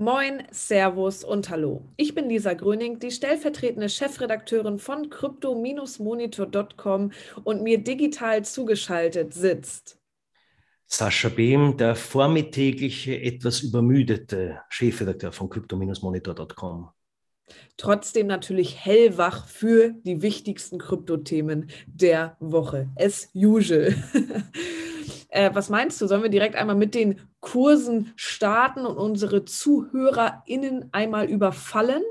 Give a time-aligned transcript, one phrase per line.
[0.00, 1.82] Moin, Servus und Hallo.
[1.98, 7.12] Ich bin Lisa Gröning, die stellvertretende Chefredakteurin von crypto-monitor.com
[7.44, 9.98] und mir digital zugeschaltet sitzt.
[10.86, 16.88] Sascha Behm, der vormittägliche, etwas übermüdete Chefredakteur von crypto-monitor.com.
[17.76, 22.88] Trotzdem natürlich hellwach für die wichtigsten Kryptothemen der Woche.
[22.96, 23.94] As usual.
[25.30, 26.06] Äh, was meinst du?
[26.06, 32.02] Sollen wir direkt einmal mit den Kursen starten und unsere ZuhörerInnen einmal überfallen?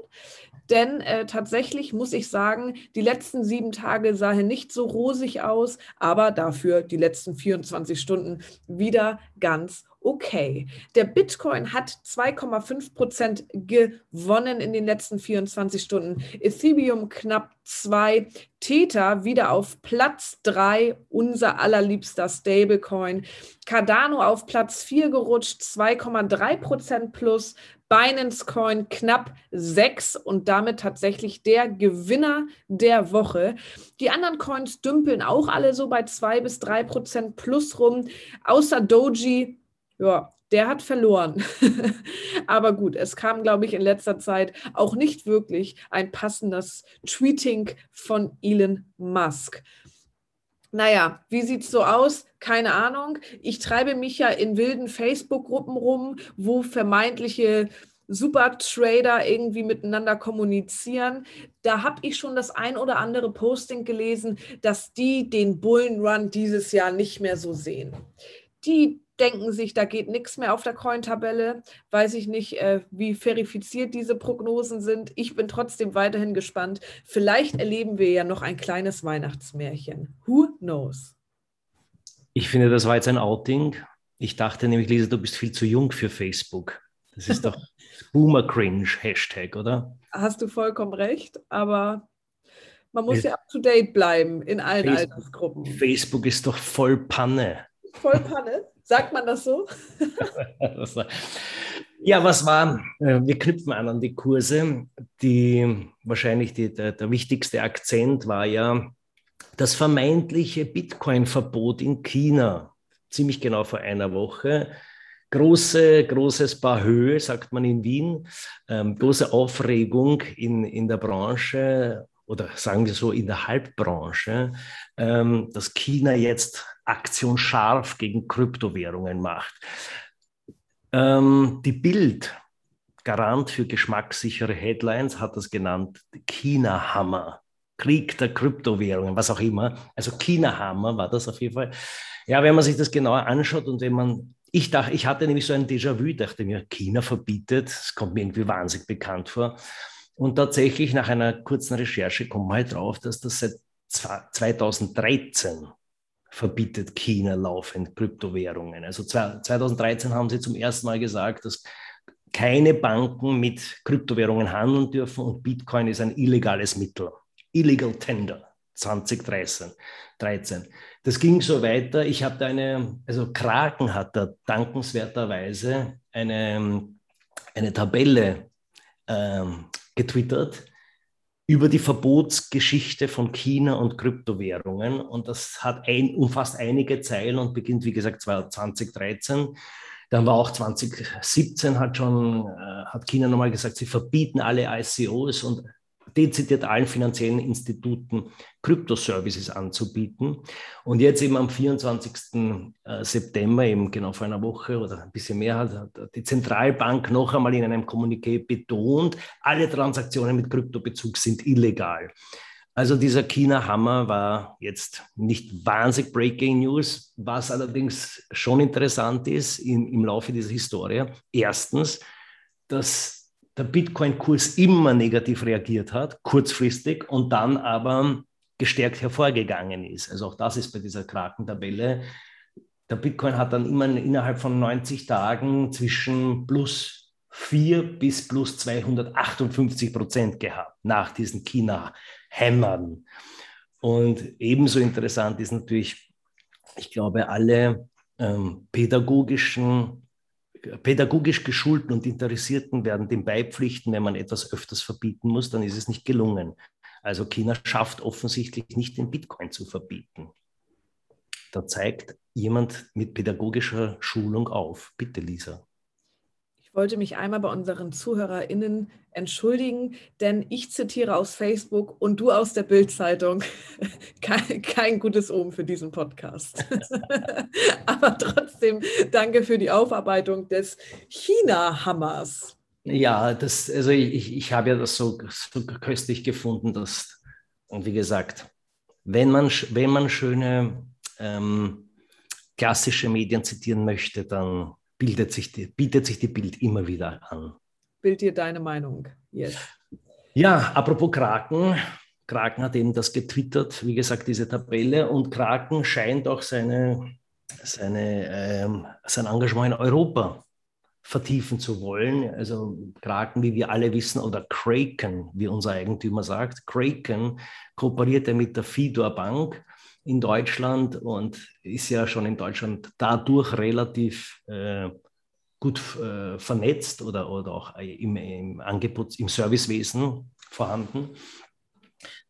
[0.69, 5.79] Denn äh, tatsächlich muss ich sagen, die letzten sieben Tage sahen nicht so rosig aus,
[5.97, 10.67] aber dafür die letzten 24 Stunden wieder ganz okay.
[10.95, 16.23] Der Bitcoin hat 2,5 Prozent gewonnen in den letzten 24 Stunden.
[16.39, 18.27] Ethereum knapp 2.
[18.59, 23.25] Tether wieder auf Platz 3, unser allerliebster Stablecoin.
[23.65, 27.55] Cardano auf Platz 4 gerutscht, 2,3 Prozent plus.
[27.89, 33.55] Binance Coin knapp 6 und damit tatsächlich der Gewinner der Woche.
[33.99, 38.07] Die anderen Coins dümpeln auch alle so bei 2 bis 3 Prozent plus rum,
[38.43, 39.59] außer Doji
[39.99, 41.43] ja, der hat verloren.
[42.47, 47.69] Aber gut, es kam, glaube ich, in letzter Zeit auch nicht wirklich ein passendes Tweeting
[47.91, 49.63] von Elon Musk.
[50.71, 52.25] Naja, wie sieht es so aus?
[52.39, 53.17] Keine Ahnung.
[53.41, 57.69] Ich treibe mich ja in wilden Facebook-Gruppen rum, wo vermeintliche
[58.07, 61.25] Super-Trader irgendwie miteinander kommunizieren.
[61.61, 66.71] Da habe ich schon das ein oder andere Posting gelesen, dass die den Bullenrun dieses
[66.71, 67.93] Jahr nicht mehr so sehen.
[68.65, 71.63] Die denken sich, da geht nichts mehr auf der Coin-Tabelle.
[71.91, 75.11] Weiß ich nicht, äh, wie verifiziert diese Prognosen sind.
[75.15, 76.79] Ich bin trotzdem weiterhin gespannt.
[77.05, 80.15] Vielleicht erleben wir ja noch ein kleines Weihnachtsmärchen.
[80.25, 81.15] Who knows?
[82.33, 83.75] Ich finde, das war jetzt ein Outing.
[84.17, 86.81] Ich dachte nämlich, Lisa, du bist viel zu jung für Facebook.
[87.15, 87.55] Das ist doch
[88.13, 89.97] Boomer Cringe Hashtag, oder?
[90.11, 92.07] Hast du vollkommen recht, aber
[92.91, 95.65] man muss ja up to date bleiben in allen Facebook, Altersgruppen.
[95.65, 97.68] Facebook ist doch voll Panne.
[97.93, 98.65] Voll Panne?
[98.83, 99.67] Sagt man das so?
[101.99, 102.83] ja, was war?
[102.99, 104.87] Äh, wir knüpfen an an die Kurse.
[105.21, 108.91] Die, wahrscheinlich die, der, der wichtigste Akzent war ja
[109.57, 112.73] das vermeintliche Bitcoin-Verbot in China.
[113.09, 114.71] Ziemlich genau vor einer Woche.
[115.31, 118.27] Große, großes Bahö, sagt man in Wien.
[118.67, 124.51] Ähm, große Aufregung in, in der Branche oder sagen wir so in der Halbbranche,
[124.97, 129.53] ähm, dass China jetzt Aktion scharf gegen Kryptowährungen macht.
[130.91, 132.39] Ähm, die Bild,
[133.03, 137.41] Garant für geschmackssichere Headlines, hat das genannt China-Hammer.
[137.77, 139.75] Krieg der Kryptowährungen, was auch immer.
[139.95, 141.71] Also China-Hammer war das auf jeden Fall.
[142.27, 145.47] Ja, wenn man sich das genauer anschaut und wenn man, ich dachte, ich hatte nämlich
[145.47, 149.57] so ein Déjà-vu, dachte mir, China verbietet, das kommt mir irgendwie wahnsinnig bekannt vor.
[150.19, 153.53] Und tatsächlich nach einer kurzen Recherche kommt man halt drauf, dass das seit
[153.87, 155.65] 2013
[156.29, 158.83] verbietet China laufend Kryptowährungen.
[158.83, 161.63] Also 2013 haben sie zum ersten Mal gesagt, dass
[162.33, 167.11] keine Banken mit Kryptowährungen handeln dürfen und Bitcoin ist ein illegales Mittel.
[167.53, 169.71] Illegal Tender 2013.
[170.17, 170.67] 13.
[171.03, 172.05] Das ging so weiter.
[172.05, 176.89] Ich habe da eine, also Kraken hat da dankenswerterweise eine,
[177.55, 178.48] eine Tabelle
[179.09, 179.65] ähm,
[179.95, 180.63] getwittert,
[181.47, 185.01] über die Verbotsgeschichte von China und Kryptowährungen.
[185.01, 189.57] Und das hat ein, umfasst einige Zeilen und beginnt, wie gesagt, 2013.
[190.11, 195.43] Dann war auch 2017 hat schon, äh, hat China nochmal gesagt, sie verbieten alle ICOs
[195.43, 195.63] und
[196.15, 198.31] dezidiert allen finanziellen Instituten
[198.61, 200.37] Kryptoservices anzubieten.
[200.83, 202.11] Und jetzt eben am 24.
[202.83, 207.33] Äh, September, eben genau vor einer Woche oder ein bisschen mehr, hat die Zentralbank noch
[207.33, 212.11] einmal in einem Kommuniqué betont, alle Transaktionen mit Kryptobezug sind illegal.
[212.79, 219.87] Also dieser China-Hammer war jetzt nicht wahnsinnig Breaking News, was allerdings schon interessant ist im,
[219.87, 221.03] im Laufe dieser Historie.
[221.33, 221.99] Erstens,
[222.69, 223.18] dass
[223.59, 228.23] der Bitcoin-Kurs immer negativ reagiert hat, kurzfristig, und dann aber
[228.57, 230.09] gestärkt hervorgegangen ist.
[230.09, 232.03] Also auch das ist bei dieser Krakentabelle.
[232.89, 239.93] Der Bitcoin hat dann immer innerhalb von 90 Tagen zwischen plus 4 bis plus 258
[239.93, 243.05] Prozent gehabt nach diesen China-Hämmern.
[243.81, 246.13] Und ebenso interessant ist natürlich,
[246.77, 250.08] ich glaube, alle ähm, pädagogischen
[250.83, 255.77] pädagogisch geschulten und Interessierten werden dem beipflichten, wenn man etwas öfters verbieten muss, dann ist
[255.77, 256.55] es nicht gelungen.
[257.01, 260.29] Also China schafft offensichtlich nicht, den Bitcoin zu verbieten.
[261.51, 264.93] Da zeigt jemand mit pädagogischer Schulung auf.
[264.97, 265.68] Bitte, Lisa.
[266.71, 272.31] Ich wollte mich einmal bei unseren ZuhörerInnen entschuldigen, denn ich zitiere aus Facebook und du
[272.31, 273.43] aus der Bildzeitung.
[274.21, 276.63] Kein, kein gutes Omen für diesen Podcast.
[277.85, 278.81] Aber trotzdem
[279.11, 280.77] danke für die Aufarbeitung des
[281.07, 282.57] China-Hammers.
[282.83, 287.21] Ja, das, also ich, ich habe ja das so, so köstlich gefunden, dass,
[287.67, 288.45] und wie gesagt,
[289.05, 290.85] wenn man, wenn man schöne
[291.17, 291.89] ähm,
[292.57, 297.53] klassische Medien zitieren möchte, dann bildet sich die, bietet sich die Bild immer wieder an.
[298.01, 299.57] Bild dir deine Meinung jetzt.
[300.35, 301.75] Ja, apropos Kraken.
[302.27, 305.09] Kraken hat eben das getwittert, wie gesagt, diese Tabelle.
[305.09, 307.15] Und Kraken scheint auch seine,
[307.63, 310.45] seine, ähm, sein Engagement in Europa
[311.09, 312.35] vertiefen zu wollen.
[312.35, 317.39] Also Kraken, wie wir alle wissen, oder Kraken, wie unser Eigentümer sagt, Kraken
[317.75, 319.65] kooperiert er mit der Fidor Bank
[320.03, 324.89] in Deutschland und ist ja schon in Deutschland dadurch relativ äh,
[325.59, 331.09] gut äh, vernetzt oder, oder auch im, im Angebot, im Servicewesen vorhanden.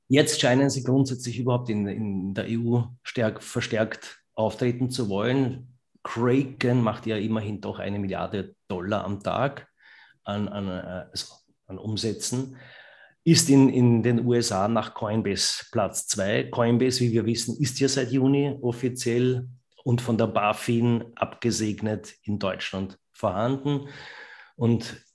[0.07, 5.78] Jetzt scheinen sie grundsätzlich überhaupt in, in der EU stärk, verstärkt auftreten zu wollen.
[6.09, 9.67] Kraken macht ja immerhin doch eine Milliarde Dollar am Tag
[10.23, 11.35] an, an, äh, also
[11.67, 12.57] an Umsätzen
[13.23, 16.45] ist in, in den USA nach Coinbase Platz 2.
[16.45, 19.47] Coinbase, wie wir wissen, ist ja seit Juni offiziell
[19.83, 23.87] und von der BaFin abgesegnet in Deutschland vorhanden.
[24.55, 25.05] Und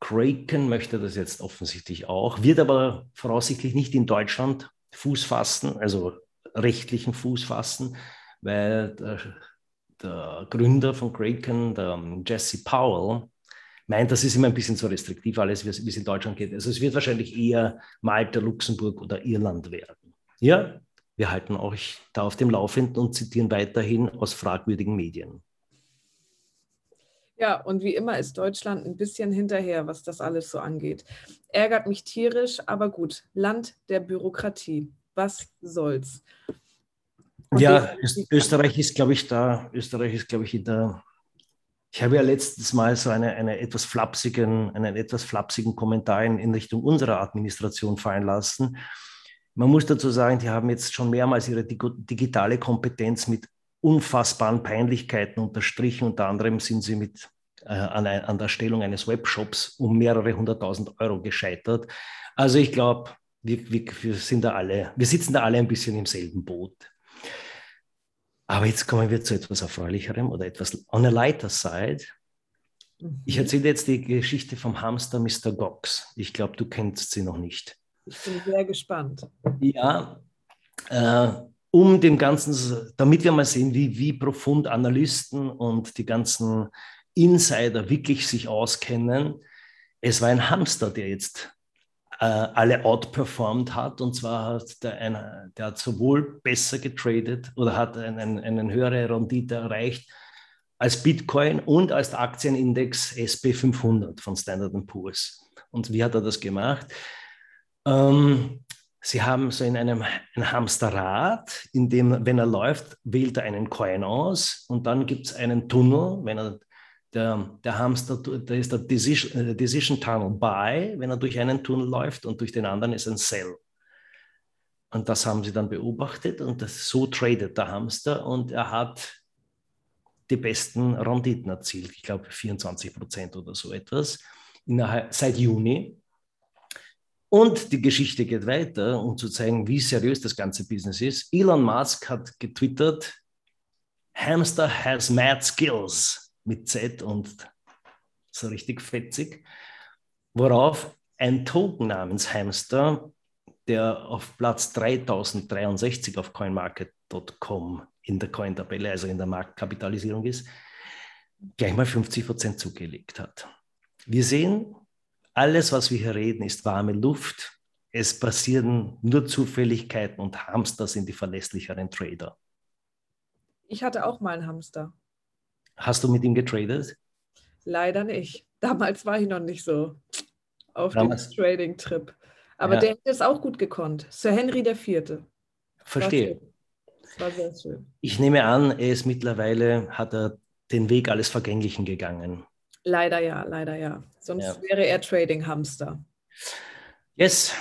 [0.00, 6.14] Kraken möchte das jetzt offensichtlich auch, wird aber voraussichtlich nicht in Deutschland Fuß fassen, also
[6.56, 7.96] rechtlichen Fuß fassen,
[8.40, 9.20] weil der,
[10.02, 13.28] der Gründer von Kraken, der Jesse Powell,
[13.86, 16.52] meint, das ist immer ein bisschen zu restriktiv alles, wie es in Deutschland geht.
[16.52, 20.14] Also es wird wahrscheinlich eher Malta, Luxemburg oder Irland werden.
[20.40, 20.80] Ja,
[21.16, 25.42] wir halten euch da auf dem Laufenden und zitieren weiterhin aus fragwürdigen Medien.
[27.36, 31.04] Ja, und wie immer ist Deutschland ein bisschen hinterher, was das alles so angeht.
[31.48, 33.24] Ärgert mich tierisch, aber gut.
[33.34, 34.92] Land der Bürokratie.
[35.14, 36.22] Was soll's?
[37.52, 37.94] Und ja,
[38.30, 41.04] Österreich ist, glaube ich, da, Österreich ist, glaube ich, in der
[41.94, 46.38] ich habe ja letztes Mal so eine, eine etwas flapsigen, einen etwas flapsigen Kommentar in,
[46.38, 48.78] in Richtung unserer Administration fallen lassen.
[49.54, 53.46] Man muss dazu sagen, die haben jetzt schon mehrmals ihre digitale Kompetenz mit
[53.82, 56.06] unfassbaren Peinlichkeiten unterstrichen.
[56.06, 57.28] Unter anderem sind sie mit,
[57.66, 61.92] äh, an, an, der Erstellung eines Webshops um mehrere hunderttausend Euro gescheitert.
[62.36, 63.10] Also ich glaube,
[63.42, 66.91] wir, wir, wir, sind da alle, wir sitzen da alle ein bisschen im selben Boot.
[68.46, 72.04] Aber jetzt kommen wir zu etwas Erfreulicherem oder etwas on a lighter side.
[73.24, 73.42] Ich mhm.
[73.42, 75.52] erzähle jetzt die Geschichte vom Hamster Mr.
[75.52, 76.12] Gox.
[76.16, 77.78] Ich glaube, du kennst sie noch nicht.
[78.04, 79.26] Ich bin sehr gespannt.
[79.60, 80.20] Ja,
[80.88, 81.32] äh,
[81.70, 86.68] um dem Ganzen, damit wir mal sehen, wie, wie profund Analysten und die ganzen
[87.14, 89.42] Insider wirklich sich auskennen.
[90.00, 91.54] Es war ein Hamster, der jetzt
[92.22, 92.24] äh,
[92.54, 94.00] alle outperformed hat.
[94.00, 99.10] Und zwar hat der, eine, der hat sowohl besser getradet oder hat einen, einen höhere
[99.10, 100.08] Rendite erreicht
[100.78, 105.50] als Bitcoin und als der Aktienindex SP500 von Standard Poor's.
[105.72, 106.86] Und wie hat er das gemacht?
[107.84, 108.64] Ähm,
[109.04, 110.04] Sie haben so in einem
[110.36, 115.26] ein Hamsterrad, in dem, wenn er läuft, wählt er einen Coin aus und dann gibt
[115.26, 116.60] es einen Tunnel, wenn er
[117.14, 121.62] der, der Hamster, da ist der Decision, äh, Decision Tunnel Buy, wenn er durch einen
[121.62, 123.56] Tunnel läuft und durch den anderen ist ein Sell.
[124.90, 129.22] Und das haben sie dann beobachtet und das, so tradet der Hamster und er hat
[130.30, 131.92] die besten Renditen erzielt.
[131.92, 134.18] Ich glaube 24 Prozent oder so etwas
[134.66, 135.98] innerhalb, seit Juni.
[137.28, 141.32] Und die Geschichte geht weiter, um zu zeigen, wie seriös das ganze Business ist.
[141.32, 143.14] Elon Musk hat getwittert,
[144.14, 147.50] Hamster has mad skills mit Z und
[148.30, 149.44] so richtig fetzig,
[150.34, 153.12] worauf ein Token namens Hamster,
[153.68, 160.48] der auf Platz 3063 auf coinmarket.com in der Coin-Tabelle, also in der Marktkapitalisierung ist,
[161.56, 163.48] gleich mal 50 Prozent zugelegt hat.
[164.06, 164.74] Wir sehen,
[165.34, 167.58] alles, was wir hier reden, ist warme Luft.
[167.90, 172.36] Es passieren nur Zufälligkeiten und Hamster sind die verlässlicheren Trader.
[173.68, 174.92] Ich hatte auch mal einen Hamster.
[175.76, 176.96] Hast du mit ihm getradet?
[177.64, 178.46] Leider nicht.
[178.60, 179.96] Damals war ich noch nicht so
[180.74, 181.30] auf Damals.
[181.30, 182.14] dem Trading-Trip.
[182.56, 182.80] Aber ja.
[182.80, 184.06] der hätte es auch gut gekonnt.
[184.10, 185.18] Sir Henry IV.
[185.84, 186.40] Verstehe.
[187.02, 187.86] Das war sehr schön.
[188.00, 190.38] Ich nehme an, er ist mittlerweile, hat er
[190.70, 192.46] den Weg alles Vergänglichen gegangen.
[192.84, 194.02] Leider ja, leider ja.
[194.20, 194.62] Sonst ja.
[194.62, 196.02] wäre er Trading-Hamster.
[197.16, 197.54] Yes,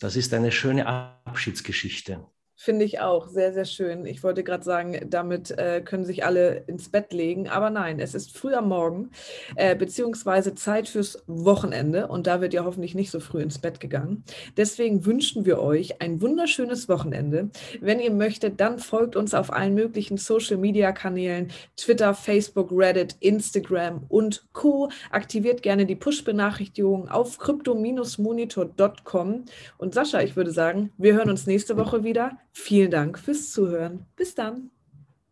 [0.00, 2.24] das ist eine schöne Abschiedsgeschichte
[2.64, 3.28] Finde ich auch.
[3.28, 4.06] Sehr, sehr schön.
[4.06, 7.46] Ich wollte gerade sagen, damit äh, können sich alle ins Bett legen.
[7.46, 9.10] Aber nein, es ist früh am Morgen,
[9.54, 12.08] äh, beziehungsweise Zeit fürs Wochenende.
[12.08, 14.24] Und da wird ja hoffentlich nicht so früh ins Bett gegangen.
[14.56, 17.50] Deswegen wünschen wir euch ein wunderschönes Wochenende.
[17.82, 24.46] Wenn ihr möchtet, dann folgt uns auf allen möglichen Social-Media-Kanälen, Twitter, Facebook, Reddit, Instagram und
[24.54, 24.88] Co.
[25.10, 29.44] Aktiviert gerne die Push-Benachrichtigungen auf crypto-monitor.com.
[29.76, 32.38] Und Sascha, ich würde sagen, wir hören uns nächste Woche wieder.
[32.54, 34.06] Vielen Dank fürs Zuhören.
[34.16, 34.70] Bis dann.